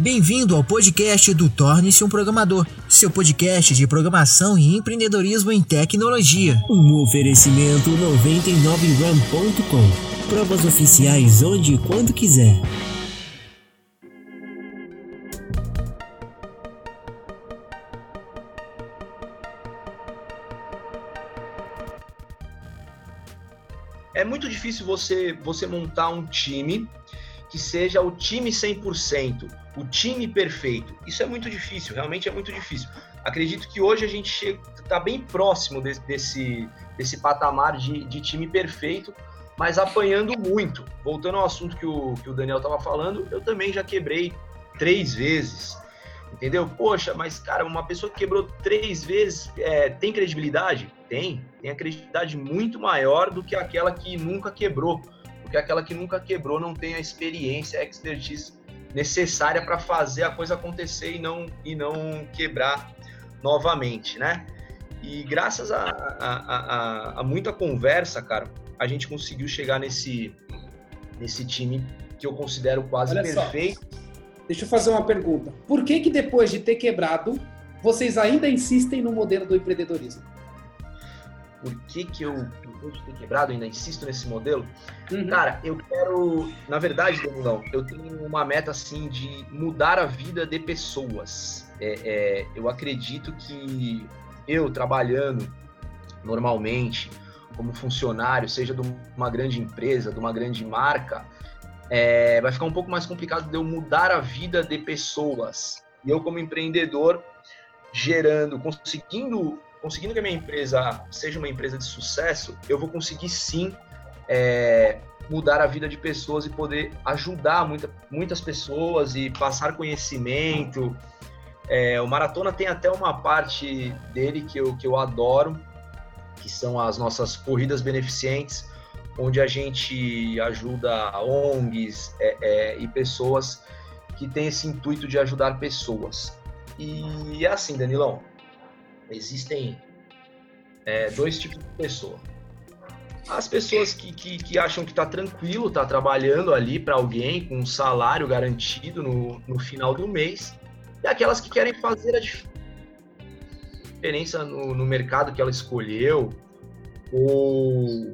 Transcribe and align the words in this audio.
Bem-vindo 0.00 0.54
ao 0.54 0.62
podcast 0.62 1.34
do 1.34 1.50
Torne-se 1.50 2.04
um 2.04 2.08
Programador, 2.08 2.64
seu 2.88 3.10
podcast 3.10 3.74
de 3.74 3.84
programação 3.84 4.56
e 4.56 4.76
empreendedorismo 4.76 5.50
em 5.50 5.60
tecnologia. 5.60 6.54
Um 6.70 7.02
oferecimento 7.02 7.90
99ram.com. 7.90 10.28
Provas 10.28 10.64
oficiais 10.64 11.42
onde 11.42 11.74
e 11.74 11.78
quando 11.78 12.12
quiser. 12.12 12.54
É 24.14 24.24
muito 24.24 24.48
difícil 24.48 24.86
você, 24.86 25.32
você 25.32 25.66
montar 25.66 26.10
um 26.10 26.24
time 26.24 26.88
que 27.50 27.58
seja 27.58 28.00
o 28.00 28.10
time 28.10 28.50
100%, 28.50 29.50
o 29.76 29.84
time 29.84 30.28
perfeito. 30.28 30.94
Isso 31.06 31.22
é 31.22 31.26
muito 31.26 31.48
difícil, 31.48 31.94
realmente 31.94 32.28
é 32.28 32.32
muito 32.32 32.52
difícil. 32.52 32.88
Acredito 33.24 33.68
que 33.68 33.80
hoje 33.80 34.04
a 34.04 34.08
gente 34.08 34.58
está 34.76 35.00
bem 35.00 35.20
próximo 35.20 35.80
desse, 35.80 36.00
desse, 36.06 36.68
desse 36.96 37.18
patamar 37.18 37.76
de, 37.76 38.04
de, 38.04 38.20
time 38.20 38.46
perfeito, 38.46 39.14
mas 39.56 39.78
apanhando 39.78 40.38
muito. 40.38 40.84
Voltando 41.04 41.38
ao 41.38 41.44
assunto 41.44 41.76
que 41.76 41.86
o, 41.86 42.14
que 42.14 42.30
o 42.30 42.34
Daniel 42.34 42.58
estava 42.58 42.80
falando, 42.80 43.26
eu 43.30 43.40
também 43.40 43.72
já 43.72 43.82
quebrei 43.82 44.32
três 44.78 45.14
vezes. 45.14 45.76
Entendeu? 46.32 46.68
Poxa, 46.68 47.14
mas 47.14 47.38
cara, 47.38 47.64
uma 47.64 47.84
pessoa 47.86 48.10
que 48.10 48.18
quebrou 48.18 48.44
três 48.62 49.04
vezes 49.04 49.50
é, 49.58 49.90
tem 49.90 50.12
credibilidade? 50.12 50.92
Tem. 51.08 51.44
Tem 51.60 51.70
a 51.70 51.74
credibilidade 51.74 52.36
muito 52.36 52.78
maior 52.78 53.30
do 53.30 53.42
que 53.42 53.56
aquela 53.56 53.90
que 53.90 54.16
nunca 54.16 54.50
quebrou 54.50 55.00
porque 55.48 55.56
aquela 55.56 55.82
que 55.82 55.94
nunca 55.94 56.20
quebrou 56.20 56.60
não 56.60 56.74
tem 56.74 56.94
a 56.94 57.00
experiência, 57.00 57.80
a 57.80 57.84
expertise 57.84 58.52
necessária 58.94 59.62
para 59.64 59.78
fazer 59.78 60.22
a 60.24 60.30
coisa 60.30 60.54
acontecer 60.54 61.12
e 61.12 61.18
não, 61.18 61.46
e 61.64 61.74
não 61.74 62.26
quebrar 62.34 62.94
novamente, 63.42 64.18
né? 64.18 64.46
E 65.02 65.22
graças 65.22 65.70
a, 65.70 65.84
a, 66.20 66.34
a, 67.16 67.20
a, 67.20 67.24
muita 67.24 67.50
conversa, 67.50 68.20
cara, 68.20 68.46
a 68.78 68.86
gente 68.86 69.08
conseguiu 69.08 69.48
chegar 69.48 69.80
nesse, 69.80 70.34
nesse 71.18 71.46
time 71.46 71.82
que 72.18 72.26
eu 72.26 72.34
considero 72.34 72.82
quase 72.82 73.16
Olha 73.16 73.22
perfeito. 73.22 73.80
Só. 73.80 73.98
Deixa 74.46 74.64
eu 74.66 74.68
fazer 74.68 74.90
uma 74.90 75.06
pergunta. 75.06 75.50
Por 75.66 75.82
que 75.82 76.00
que 76.00 76.10
depois 76.10 76.50
de 76.50 76.58
ter 76.58 76.74
quebrado, 76.74 77.40
vocês 77.82 78.18
ainda 78.18 78.46
insistem 78.46 79.00
no 79.00 79.12
modelo 79.12 79.46
do 79.46 79.56
empreendedorismo? 79.56 80.22
Por 81.62 81.74
que, 81.86 82.04
que 82.04 82.22
eu, 82.22 82.34
depois 82.64 82.94
de 82.94 83.02
ter 83.02 83.14
quebrado, 83.14 83.52
ainda 83.52 83.66
insisto 83.66 84.06
nesse 84.06 84.26
modelo. 84.28 84.66
Uhum. 85.10 85.26
Cara, 85.26 85.60
eu 85.64 85.76
quero, 85.76 86.52
na 86.68 86.78
verdade, 86.78 87.22
Danilão, 87.22 87.62
eu 87.72 87.84
tenho 87.84 88.24
uma 88.24 88.44
meta 88.44 88.70
assim 88.70 89.08
de 89.08 89.44
mudar 89.50 89.98
a 89.98 90.06
vida 90.06 90.46
de 90.46 90.58
pessoas. 90.58 91.70
É, 91.80 91.94
é, 92.04 92.46
eu 92.54 92.68
acredito 92.68 93.32
que 93.32 94.06
eu 94.46 94.70
trabalhando 94.70 95.52
normalmente 96.24 97.10
como 97.56 97.74
funcionário, 97.74 98.48
seja 98.48 98.72
de 98.72 98.82
uma 99.16 99.28
grande 99.28 99.60
empresa, 99.60 100.12
de 100.12 100.18
uma 100.18 100.32
grande 100.32 100.64
marca, 100.64 101.26
é, 101.90 102.40
vai 102.40 102.52
ficar 102.52 102.66
um 102.66 102.72
pouco 102.72 102.90
mais 102.90 103.04
complicado 103.04 103.50
de 103.50 103.56
eu 103.56 103.64
mudar 103.64 104.12
a 104.12 104.20
vida 104.20 104.62
de 104.62 104.78
pessoas. 104.78 105.82
E 106.04 106.10
eu, 106.10 106.20
como 106.20 106.38
empreendedor, 106.38 107.22
gerando, 107.92 108.58
conseguindo 108.60 109.58
conseguindo 109.80 110.12
que 110.12 110.20
a 110.20 110.22
minha 110.22 110.34
empresa 110.34 111.04
seja 111.10 111.38
uma 111.38 111.48
empresa 111.48 111.78
de 111.78 111.84
sucesso, 111.84 112.56
eu 112.68 112.78
vou 112.78 112.88
conseguir 112.88 113.28
sim 113.28 113.74
é, 114.28 114.98
mudar 115.30 115.60
a 115.60 115.66
vida 115.66 115.88
de 115.88 115.96
pessoas 115.96 116.46
e 116.46 116.50
poder 116.50 116.92
ajudar 117.04 117.66
muita, 117.66 117.90
muitas 118.10 118.40
pessoas 118.40 119.14
e 119.14 119.30
passar 119.30 119.76
conhecimento. 119.76 120.96
É, 121.68 122.00
o 122.00 122.06
Maratona 122.06 122.52
tem 122.52 122.66
até 122.66 122.90
uma 122.90 123.20
parte 123.20 123.90
dele 124.12 124.42
que 124.42 124.58
eu, 124.58 124.76
que 124.76 124.86
eu 124.86 124.96
adoro, 124.96 125.58
que 126.36 126.50
são 126.50 126.78
as 126.80 126.96
nossas 126.98 127.36
corridas 127.36 127.80
beneficentes, 127.80 128.66
onde 129.18 129.40
a 129.40 129.46
gente 129.46 130.40
ajuda 130.40 131.18
ONGs 131.20 132.14
é, 132.20 132.36
é, 132.40 132.78
e 132.78 132.86
pessoas 132.88 133.62
que 134.16 134.28
têm 134.28 134.46
esse 134.46 134.66
intuito 134.66 135.06
de 135.06 135.18
ajudar 135.18 135.58
pessoas. 135.58 136.36
E 136.78 137.44
é 137.44 137.50
assim, 137.50 137.76
Danilão, 137.76 138.22
existem 139.10 139.80
é, 140.84 141.10
dois 141.10 141.38
tipos 141.38 141.58
de 141.58 141.64
pessoa. 141.76 142.18
As 143.28 143.46
pessoas 143.46 143.92
que, 143.92 144.12
que, 144.12 144.38
que 144.38 144.58
acham 144.58 144.84
que 144.84 144.90
está 144.92 145.04
tranquilo, 145.04 145.68
está 145.68 145.84
trabalhando 145.84 146.54
ali 146.54 146.78
para 146.78 146.94
alguém 146.94 147.46
com 147.46 147.58
um 147.58 147.66
salário 147.66 148.26
garantido 148.26 149.02
no, 149.02 149.42
no 149.46 149.58
final 149.58 149.92
do 149.94 150.08
mês, 150.08 150.58
e 151.02 151.06
aquelas 151.06 151.40
que 151.40 151.50
querem 151.50 151.74
fazer 151.74 152.16
a 152.16 152.20
diferença 153.92 154.44
no, 154.44 154.74
no 154.74 154.86
mercado 154.86 155.32
que 155.34 155.42
ela 155.42 155.50
escolheu, 155.50 156.30
ou, 157.12 158.10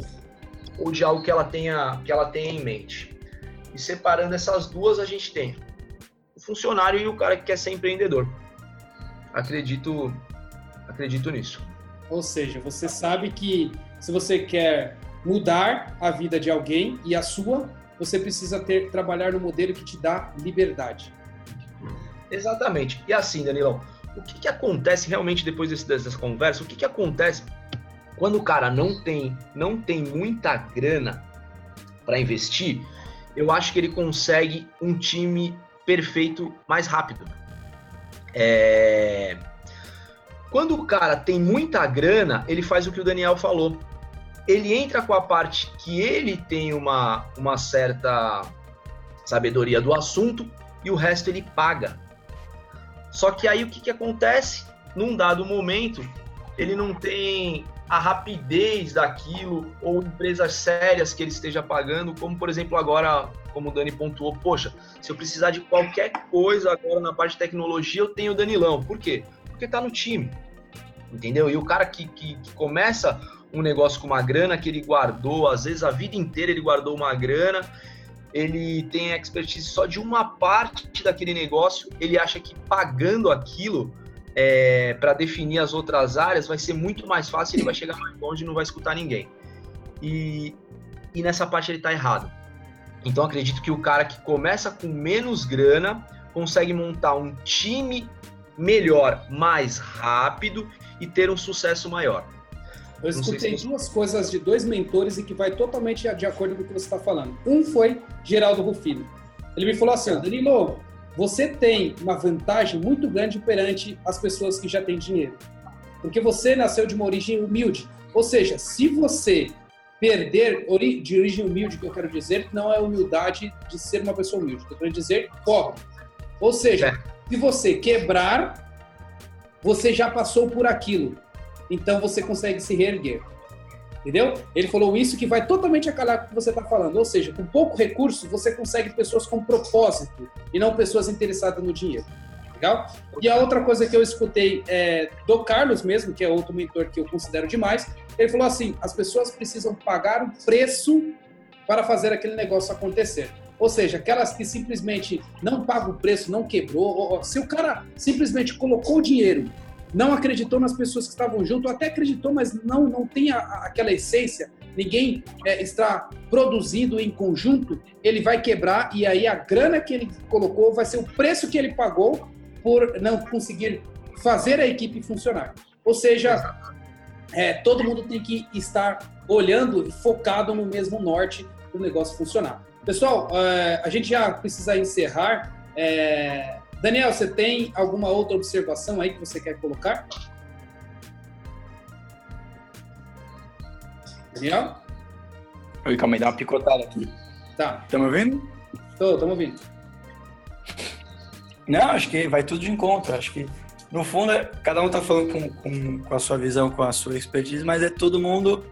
ou 0.78 0.90
de 0.90 1.04
algo 1.04 1.22
que 1.22 1.30
ela 1.30 1.44
tenha 1.44 2.00
que 2.04 2.10
ela 2.10 2.26
tenha 2.30 2.52
em 2.52 2.64
mente. 2.64 3.16
E 3.72 3.78
separando 3.78 4.34
essas 4.34 4.66
duas, 4.66 4.98
a 4.98 5.04
gente 5.04 5.32
tem 5.32 5.56
o 6.34 6.40
funcionário 6.40 7.00
e 7.00 7.06
o 7.06 7.16
cara 7.16 7.36
que 7.36 7.44
quer 7.44 7.56
ser 7.56 7.70
empreendedor. 7.70 8.28
Acredito 9.32 10.12
Acredito 10.88 11.30
nisso. 11.30 11.62
Ou 12.10 12.22
seja, 12.22 12.60
você 12.60 12.88
sabe 12.88 13.30
que 13.30 13.72
se 13.98 14.12
você 14.12 14.40
quer 14.40 14.96
mudar 15.24 15.96
a 16.00 16.10
vida 16.10 16.38
de 16.38 16.50
alguém 16.50 17.00
e 17.04 17.14
a 17.14 17.22
sua, 17.22 17.68
você 17.98 18.18
precisa 18.18 18.60
ter 18.60 18.90
trabalhar 18.90 19.32
no 19.32 19.40
modelo 19.40 19.72
que 19.72 19.84
te 19.84 19.96
dá 19.96 20.32
liberdade. 20.38 21.12
Exatamente. 22.30 23.02
E 23.08 23.12
assim, 23.12 23.44
Danilão, 23.44 23.80
o 24.16 24.22
que, 24.22 24.40
que 24.40 24.48
acontece 24.48 25.08
realmente 25.08 25.44
depois 25.44 25.70
desse, 25.70 25.86
dessas 25.86 26.14
conversas? 26.14 26.62
O 26.62 26.66
que, 26.66 26.76
que 26.76 26.84
acontece 26.84 27.44
quando 28.16 28.36
o 28.36 28.42
cara 28.42 28.70
não 28.70 29.02
tem, 29.02 29.36
não 29.54 29.80
tem 29.80 30.02
muita 30.02 30.56
grana 30.56 31.24
para 32.04 32.18
investir? 32.18 32.80
Eu 33.34 33.50
acho 33.50 33.72
que 33.72 33.78
ele 33.78 33.88
consegue 33.88 34.68
um 34.80 34.96
time 34.96 35.58
perfeito 35.86 36.54
mais 36.68 36.86
rápido. 36.86 37.24
É 38.32 39.36
quando 40.54 40.76
o 40.76 40.86
cara 40.86 41.16
tem 41.16 41.40
muita 41.40 41.84
grana, 41.84 42.44
ele 42.46 42.62
faz 42.62 42.86
o 42.86 42.92
que 42.92 43.00
o 43.00 43.04
Daniel 43.04 43.36
falou. 43.36 43.76
Ele 44.46 44.72
entra 44.72 45.02
com 45.02 45.12
a 45.12 45.20
parte 45.20 45.68
que 45.78 46.00
ele 46.00 46.36
tem 46.36 46.72
uma, 46.72 47.26
uma 47.36 47.56
certa 47.58 48.42
sabedoria 49.26 49.80
do 49.80 49.92
assunto 49.92 50.48
e 50.84 50.92
o 50.92 50.94
resto 50.94 51.28
ele 51.28 51.42
paga. 51.42 51.98
Só 53.10 53.32
que 53.32 53.48
aí 53.48 53.64
o 53.64 53.66
que, 53.68 53.80
que 53.80 53.90
acontece? 53.90 54.64
Num 54.94 55.16
dado 55.16 55.44
momento, 55.44 56.08
ele 56.56 56.76
não 56.76 56.94
tem 56.94 57.66
a 57.88 57.98
rapidez 57.98 58.92
daquilo 58.92 59.74
ou 59.82 60.04
empresas 60.04 60.54
sérias 60.54 61.12
que 61.12 61.24
ele 61.24 61.32
esteja 61.32 61.64
pagando, 61.64 62.14
como 62.14 62.38
por 62.38 62.48
exemplo 62.48 62.78
agora, 62.78 63.28
como 63.52 63.70
o 63.70 63.72
Dani 63.72 63.90
pontuou, 63.90 64.36
poxa, 64.36 64.72
se 65.02 65.10
eu 65.10 65.16
precisar 65.16 65.50
de 65.50 65.62
qualquer 65.62 66.12
coisa 66.30 66.70
agora 66.70 67.00
na 67.00 67.12
parte 67.12 67.32
de 67.32 67.38
tecnologia, 67.38 68.02
eu 68.02 68.10
tenho 68.10 68.30
o 68.30 68.36
Danilão. 68.36 68.80
Por 68.80 68.98
quê? 68.98 69.24
Porque 69.50 69.66
tá 69.66 69.80
no 69.80 69.90
time 69.90 70.30
entendeu? 71.14 71.48
E 71.48 71.56
o 71.56 71.64
cara 71.64 71.86
que, 71.86 72.06
que, 72.08 72.34
que, 72.36 72.52
começa 72.52 73.20
um 73.52 73.62
negócio 73.62 74.00
com 74.00 74.06
uma 74.08 74.20
grana 74.20 74.58
que 74.58 74.68
ele 74.68 74.82
guardou, 74.82 75.48
às 75.48 75.64
vezes 75.64 75.82
a 75.82 75.90
vida 75.90 76.16
inteira 76.16 76.50
ele 76.50 76.60
guardou 76.60 76.94
uma 76.96 77.14
grana, 77.14 77.60
ele 78.32 78.82
tem 78.84 79.12
expertise 79.12 79.66
só 79.66 79.86
de 79.86 80.00
uma 80.00 80.24
parte 80.24 81.04
daquele 81.04 81.32
negócio, 81.32 81.88
ele 82.00 82.18
acha 82.18 82.40
que 82.40 82.54
pagando 82.68 83.30
aquilo 83.30 83.94
é, 84.34 84.94
para 84.94 85.12
definir 85.12 85.60
as 85.60 85.72
outras 85.72 86.18
áreas 86.18 86.48
vai 86.48 86.58
ser 86.58 86.72
muito 86.72 87.06
mais 87.06 87.28
fácil, 87.28 87.56
ele 87.56 87.64
vai 87.64 87.74
chegar 87.74 87.96
mais 87.96 88.18
longe 88.18 88.42
e 88.42 88.46
não 88.46 88.54
vai 88.54 88.64
escutar 88.64 88.94
ninguém. 88.94 89.28
E, 90.02 90.54
e 91.14 91.22
nessa 91.22 91.46
parte 91.46 91.70
ele 91.70 91.78
está 91.78 91.92
errado. 91.92 92.30
Então 93.04 93.24
acredito 93.24 93.62
que 93.62 93.70
o 93.70 93.78
cara 93.78 94.04
que 94.04 94.20
começa 94.22 94.70
com 94.70 94.88
menos 94.88 95.44
grana 95.44 96.04
consegue 96.32 96.72
montar 96.72 97.14
um 97.14 97.32
time 97.44 98.08
melhor, 98.56 99.26
mais 99.30 99.78
rápido 99.78 100.68
e 101.00 101.06
ter 101.06 101.30
um 101.30 101.36
sucesso 101.36 101.88
maior. 101.88 102.26
Eu 103.02 103.10
escutei 103.10 103.58
se 103.58 103.66
duas 103.66 103.88
coisas 103.88 104.30
de 104.30 104.38
dois 104.38 104.64
mentores 104.64 105.18
e 105.18 105.22
que 105.22 105.34
vai 105.34 105.50
totalmente 105.50 106.08
de 106.14 106.24
acordo 106.24 106.56
com 106.56 106.62
o 106.62 106.64
que 106.64 106.72
você 106.72 106.86
está 106.86 106.98
falando. 106.98 107.36
Um 107.44 107.62
foi 107.62 108.00
Geraldo 108.24 108.62
Rufino. 108.62 109.06
Ele 109.56 109.66
me 109.66 109.74
falou 109.74 109.94
assim, 109.94 110.14
Danilo, 110.14 110.80
você 111.16 111.48
tem 111.48 111.94
uma 112.00 112.16
vantagem 112.16 112.80
muito 112.80 113.08
grande 113.08 113.38
perante 113.38 113.98
as 114.06 114.18
pessoas 114.18 114.58
que 114.58 114.68
já 114.68 114.80
têm 114.80 114.98
dinheiro. 114.98 115.36
Porque 116.00 116.20
você 116.20 116.56
nasceu 116.56 116.86
de 116.86 116.94
uma 116.94 117.04
origem 117.04 117.42
humilde. 117.42 117.88
Ou 118.12 118.22
seja, 118.22 118.58
se 118.58 118.88
você 118.88 119.48
perder 120.00 120.66
de 121.02 121.18
origem 121.18 121.44
humilde, 121.44 121.78
que 121.78 121.86
eu 121.86 121.92
quero 121.92 122.08
dizer, 122.08 122.48
não 122.52 122.72
é 122.72 122.78
humildade 122.78 123.52
de 123.68 123.78
ser 123.78 124.02
uma 124.02 124.14
pessoa 124.14 124.42
humilde. 124.42 124.64
Eu 124.70 124.76
quero 124.76 124.92
dizer 124.92 125.30
pobre. 125.44 125.80
Ou 126.40 126.52
seja, 126.52 126.88
é. 126.88 127.13
Se 127.28 127.36
você 127.36 127.74
quebrar, 127.74 128.64
você 129.62 129.92
já 129.92 130.10
passou 130.10 130.50
por 130.50 130.66
aquilo. 130.66 131.18
Então 131.70 132.00
você 132.00 132.22
consegue 132.22 132.60
se 132.60 132.74
reerguer. 132.74 133.22
Entendeu? 134.00 134.34
Ele 134.54 134.68
falou 134.68 134.94
isso 134.94 135.16
que 135.16 135.26
vai 135.26 135.46
totalmente 135.46 135.88
acalar 135.88 136.18
com 136.18 136.24
o 136.26 136.28
que 136.28 136.34
você 136.34 136.50
está 136.50 136.62
falando. 136.62 136.96
Ou 136.96 137.04
seja, 137.06 137.32
com 137.32 137.44
pouco 137.46 137.76
recurso, 137.76 138.28
você 138.28 138.52
consegue 138.52 138.90
pessoas 138.90 139.26
com 139.26 139.42
propósito 139.42 140.28
e 140.52 140.58
não 140.58 140.76
pessoas 140.76 141.08
interessadas 141.08 141.64
no 141.64 141.72
dinheiro. 141.72 142.04
Legal? 142.54 142.86
E 143.22 143.28
a 143.28 143.36
outra 143.36 143.62
coisa 143.62 143.86
que 143.88 143.96
eu 143.96 144.02
escutei 144.02 144.62
é, 144.68 145.08
do 145.26 145.42
Carlos 145.42 145.82
mesmo, 145.82 146.12
que 146.12 146.22
é 146.22 146.28
outro 146.28 146.52
mentor 146.52 146.90
que 146.90 147.00
eu 147.00 147.08
considero 147.08 147.48
demais, 147.48 147.86
ele 148.18 148.28
falou 148.28 148.46
assim: 148.46 148.76
as 148.82 148.92
pessoas 148.92 149.30
precisam 149.30 149.74
pagar 149.74 150.22
um 150.22 150.30
preço 150.30 151.14
para 151.66 151.82
fazer 151.82 152.12
aquele 152.12 152.36
negócio 152.36 152.74
acontecer. 152.74 153.30
Ou 153.64 153.70
seja, 153.70 153.96
aquelas 153.96 154.34
que 154.34 154.44
simplesmente 154.44 155.22
não 155.42 155.64
pagam 155.64 155.92
o 155.92 155.94
preço, 155.94 156.30
não 156.30 156.44
quebrou. 156.44 156.84
Ou, 156.84 157.24
se 157.24 157.38
o 157.38 157.46
cara 157.46 157.86
simplesmente 157.96 158.52
colocou 158.58 158.98
o 158.98 159.00
dinheiro 159.00 159.50
não 159.94 160.12
acreditou 160.12 160.60
nas 160.60 160.74
pessoas 160.74 161.06
que 161.06 161.12
estavam 161.12 161.42
junto, 161.46 161.66
até 161.66 161.86
acreditou, 161.86 162.30
mas 162.30 162.52
não, 162.62 162.86
não 162.88 163.06
tem 163.06 163.30
a, 163.30 163.38
aquela 163.38 163.90
essência, 163.90 164.50
ninguém 164.76 165.24
é, 165.46 165.62
está 165.62 166.10
produzindo 166.28 167.00
em 167.00 167.10
conjunto, 167.10 167.80
ele 168.02 168.20
vai 168.20 168.42
quebrar 168.42 168.90
e 168.92 169.06
aí 169.06 169.26
a 169.26 169.34
grana 169.34 169.80
que 169.80 169.94
ele 169.94 170.10
colocou 170.28 170.74
vai 170.74 170.84
ser 170.84 170.98
o 170.98 171.04
preço 171.04 171.48
que 171.48 171.56
ele 171.56 171.72
pagou 171.72 172.28
por 172.62 173.00
não 173.00 173.16
conseguir 173.18 173.80
fazer 174.22 174.60
a 174.60 174.66
equipe 174.66 175.00
funcionar. 175.00 175.54
Ou 175.82 175.94
seja, 175.94 176.54
é, 177.32 177.54
todo 177.54 177.82
mundo 177.82 178.02
tem 178.02 178.22
que 178.22 178.46
estar 178.52 179.24
olhando 179.26 179.88
e 179.88 179.90
focado 179.90 180.54
no 180.54 180.66
mesmo 180.66 181.00
norte 181.00 181.46
para 181.70 181.80
o 181.80 181.82
negócio 181.82 182.18
funcionar. 182.18 182.62
Pessoal, 182.84 183.28
é, 183.32 183.82
a 183.84 183.88
gente 183.88 184.08
já 184.08 184.30
precisa 184.30 184.76
encerrar. 184.76 185.52
É, 185.76 186.58
Daniel, 186.82 187.12
você 187.12 187.26
tem 187.26 187.72
alguma 187.74 188.08
outra 188.08 188.36
observação 188.36 189.00
aí 189.00 189.14
que 189.14 189.20
você 189.20 189.40
quer 189.40 189.58
colocar? 189.58 190.06
Daniel? 194.34 194.76
Oi, 195.86 195.96
calma 195.96 196.16
aí, 196.16 196.20
dá 196.20 196.26
uma 196.26 196.36
picotada 196.36 196.84
aqui. 196.84 197.10
Tá. 197.56 197.84
Tá 197.88 197.98
me 197.98 198.04
ouvindo? 198.04 198.50
Tô, 198.98 199.16
tô 199.16 199.24
me 199.26 199.32
ouvindo. 199.32 199.60
Não, 201.66 201.90
acho 201.90 202.10
que 202.10 202.28
vai 202.28 202.42
tudo 202.42 202.60
de 202.60 202.70
encontro. 202.70 203.14
Acho 203.14 203.32
que, 203.32 203.46
no 203.90 204.04
fundo, 204.04 204.32
é, 204.32 204.44
cada 204.62 204.82
um 204.82 204.90
tá 204.90 205.00
falando 205.00 205.32
com, 205.32 205.48
com, 205.48 205.98
com 206.00 206.14
a 206.14 206.18
sua 206.18 206.36
visão, 206.36 206.70
com 206.70 206.82
a 206.82 206.92
sua 206.92 207.16
expertise, 207.16 207.64
mas 207.64 207.82
é 207.82 207.88
todo 207.88 208.20
mundo 208.20 208.64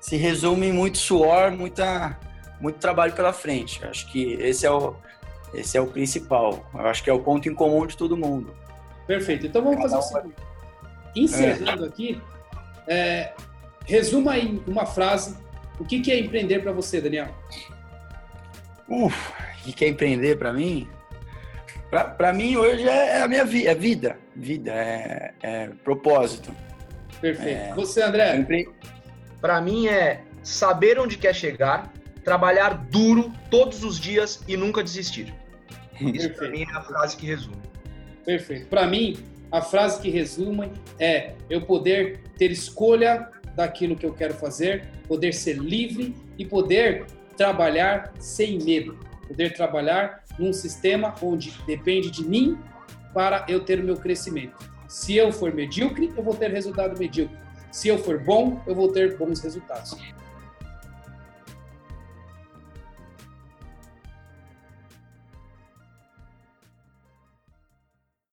se 0.00 0.16
resume 0.16 0.66
em 0.68 0.72
muito 0.72 0.98
suor, 0.98 1.50
muita, 1.50 2.16
muito 2.60 2.78
trabalho 2.78 3.12
pela 3.12 3.32
frente. 3.32 3.84
Acho 3.84 4.10
que 4.10 4.34
esse 4.34 4.66
é 4.66 4.70
o, 4.70 4.94
esse 5.54 5.76
é 5.76 5.80
o 5.80 5.86
principal. 5.86 6.68
Eu 6.74 6.86
acho 6.86 7.02
que 7.02 7.10
é 7.10 7.12
o 7.12 7.20
ponto 7.20 7.48
em 7.48 7.54
comum 7.54 7.86
de 7.86 7.96
todo 7.96 8.16
mundo. 8.16 8.54
Perfeito. 9.06 9.46
Então 9.46 9.62
vamos 9.62 9.80
fazer 9.80 9.96
o 9.96 10.02
seguinte. 10.02 10.34
Encerrando 11.14 11.84
é. 11.84 11.88
aqui, 11.88 12.20
é, 12.86 13.32
resuma 13.86 14.38
em 14.38 14.62
uma 14.66 14.84
frase 14.84 15.36
o 15.78 15.84
que, 15.84 16.00
que 16.00 16.10
é 16.10 16.18
empreender 16.18 16.60
para 16.60 16.72
você, 16.72 17.00
Daniel. 17.00 17.28
Uf, 18.88 19.32
o 19.66 19.72
que 19.72 19.84
é 19.84 19.88
empreender 19.88 20.36
para 20.38 20.52
mim? 20.52 20.88
Para 21.90 22.32
mim 22.32 22.56
hoje 22.56 22.88
é, 22.88 23.18
é 23.18 23.22
a 23.22 23.28
minha 23.28 23.44
vida, 23.44 23.70
é 23.70 23.74
vida, 23.74 24.18
vida, 24.34 24.72
é, 24.72 25.34
é 25.42 25.68
propósito. 25.84 26.52
Perfeito. 27.20 27.72
É, 27.72 27.74
você, 27.74 28.02
André? 28.02 28.44
Para 29.40 29.60
mim 29.60 29.86
é 29.86 30.22
saber 30.42 30.98
onde 30.98 31.16
quer 31.16 31.34
chegar, 31.34 31.92
trabalhar 32.26 32.88
duro 32.90 33.32
todos 33.48 33.84
os 33.84 34.00
dias 34.00 34.42
e 34.48 34.56
nunca 34.56 34.82
desistir. 34.82 35.32
Isso 36.00 36.28
para 36.30 36.50
mim 36.50 36.62
é 36.62 36.76
a 36.76 36.82
frase 36.82 37.16
que 37.16 37.24
resume. 37.24 37.62
Perfeito. 38.24 38.66
Para 38.66 38.84
mim, 38.84 39.16
a 39.52 39.62
frase 39.62 40.02
que 40.02 40.10
resume 40.10 40.72
é 40.98 41.34
eu 41.48 41.62
poder 41.62 42.18
ter 42.36 42.50
escolha 42.50 43.30
daquilo 43.54 43.94
que 43.94 44.04
eu 44.04 44.12
quero 44.12 44.34
fazer, 44.34 44.88
poder 45.06 45.32
ser 45.32 45.56
livre 45.56 46.16
e 46.36 46.44
poder 46.44 47.06
trabalhar 47.36 48.12
sem 48.18 48.58
medo. 48.58 48.98
Poder 49.28 49.54
trabalhar 49.54 50.24
num 50.36 50.52
sistema 50.52 51.14
onde 51.22 51.52
depende 51.64 52.10
de 52.10 52.24
mim 52.24 52.58
para 53.14 53.46
eu 53.48 53.60
ter 53.60 53.78
o 53.78 53.84
meu 53.84 53.96
crescimento. 53.96 54.56
Se 54.88 55.16
eu 55.16 55.30
for 55.30 55.54
medíocre, 55.54 56.12
eu 56.16 56.24
vou 56.24 56.34
ter 56.34 56.50
resultado 56.50 56.98
medíocre. 56.98 57.38
Se 57.70 57.86
eu 57.86 57.98
for 57.98 58.18
bom, 58.18 58.60
eu 58.66 58.74
vou 58.74 58.90
ter 58.90 59.16
bons 59.16 59.40
resultados. 59.40 59.96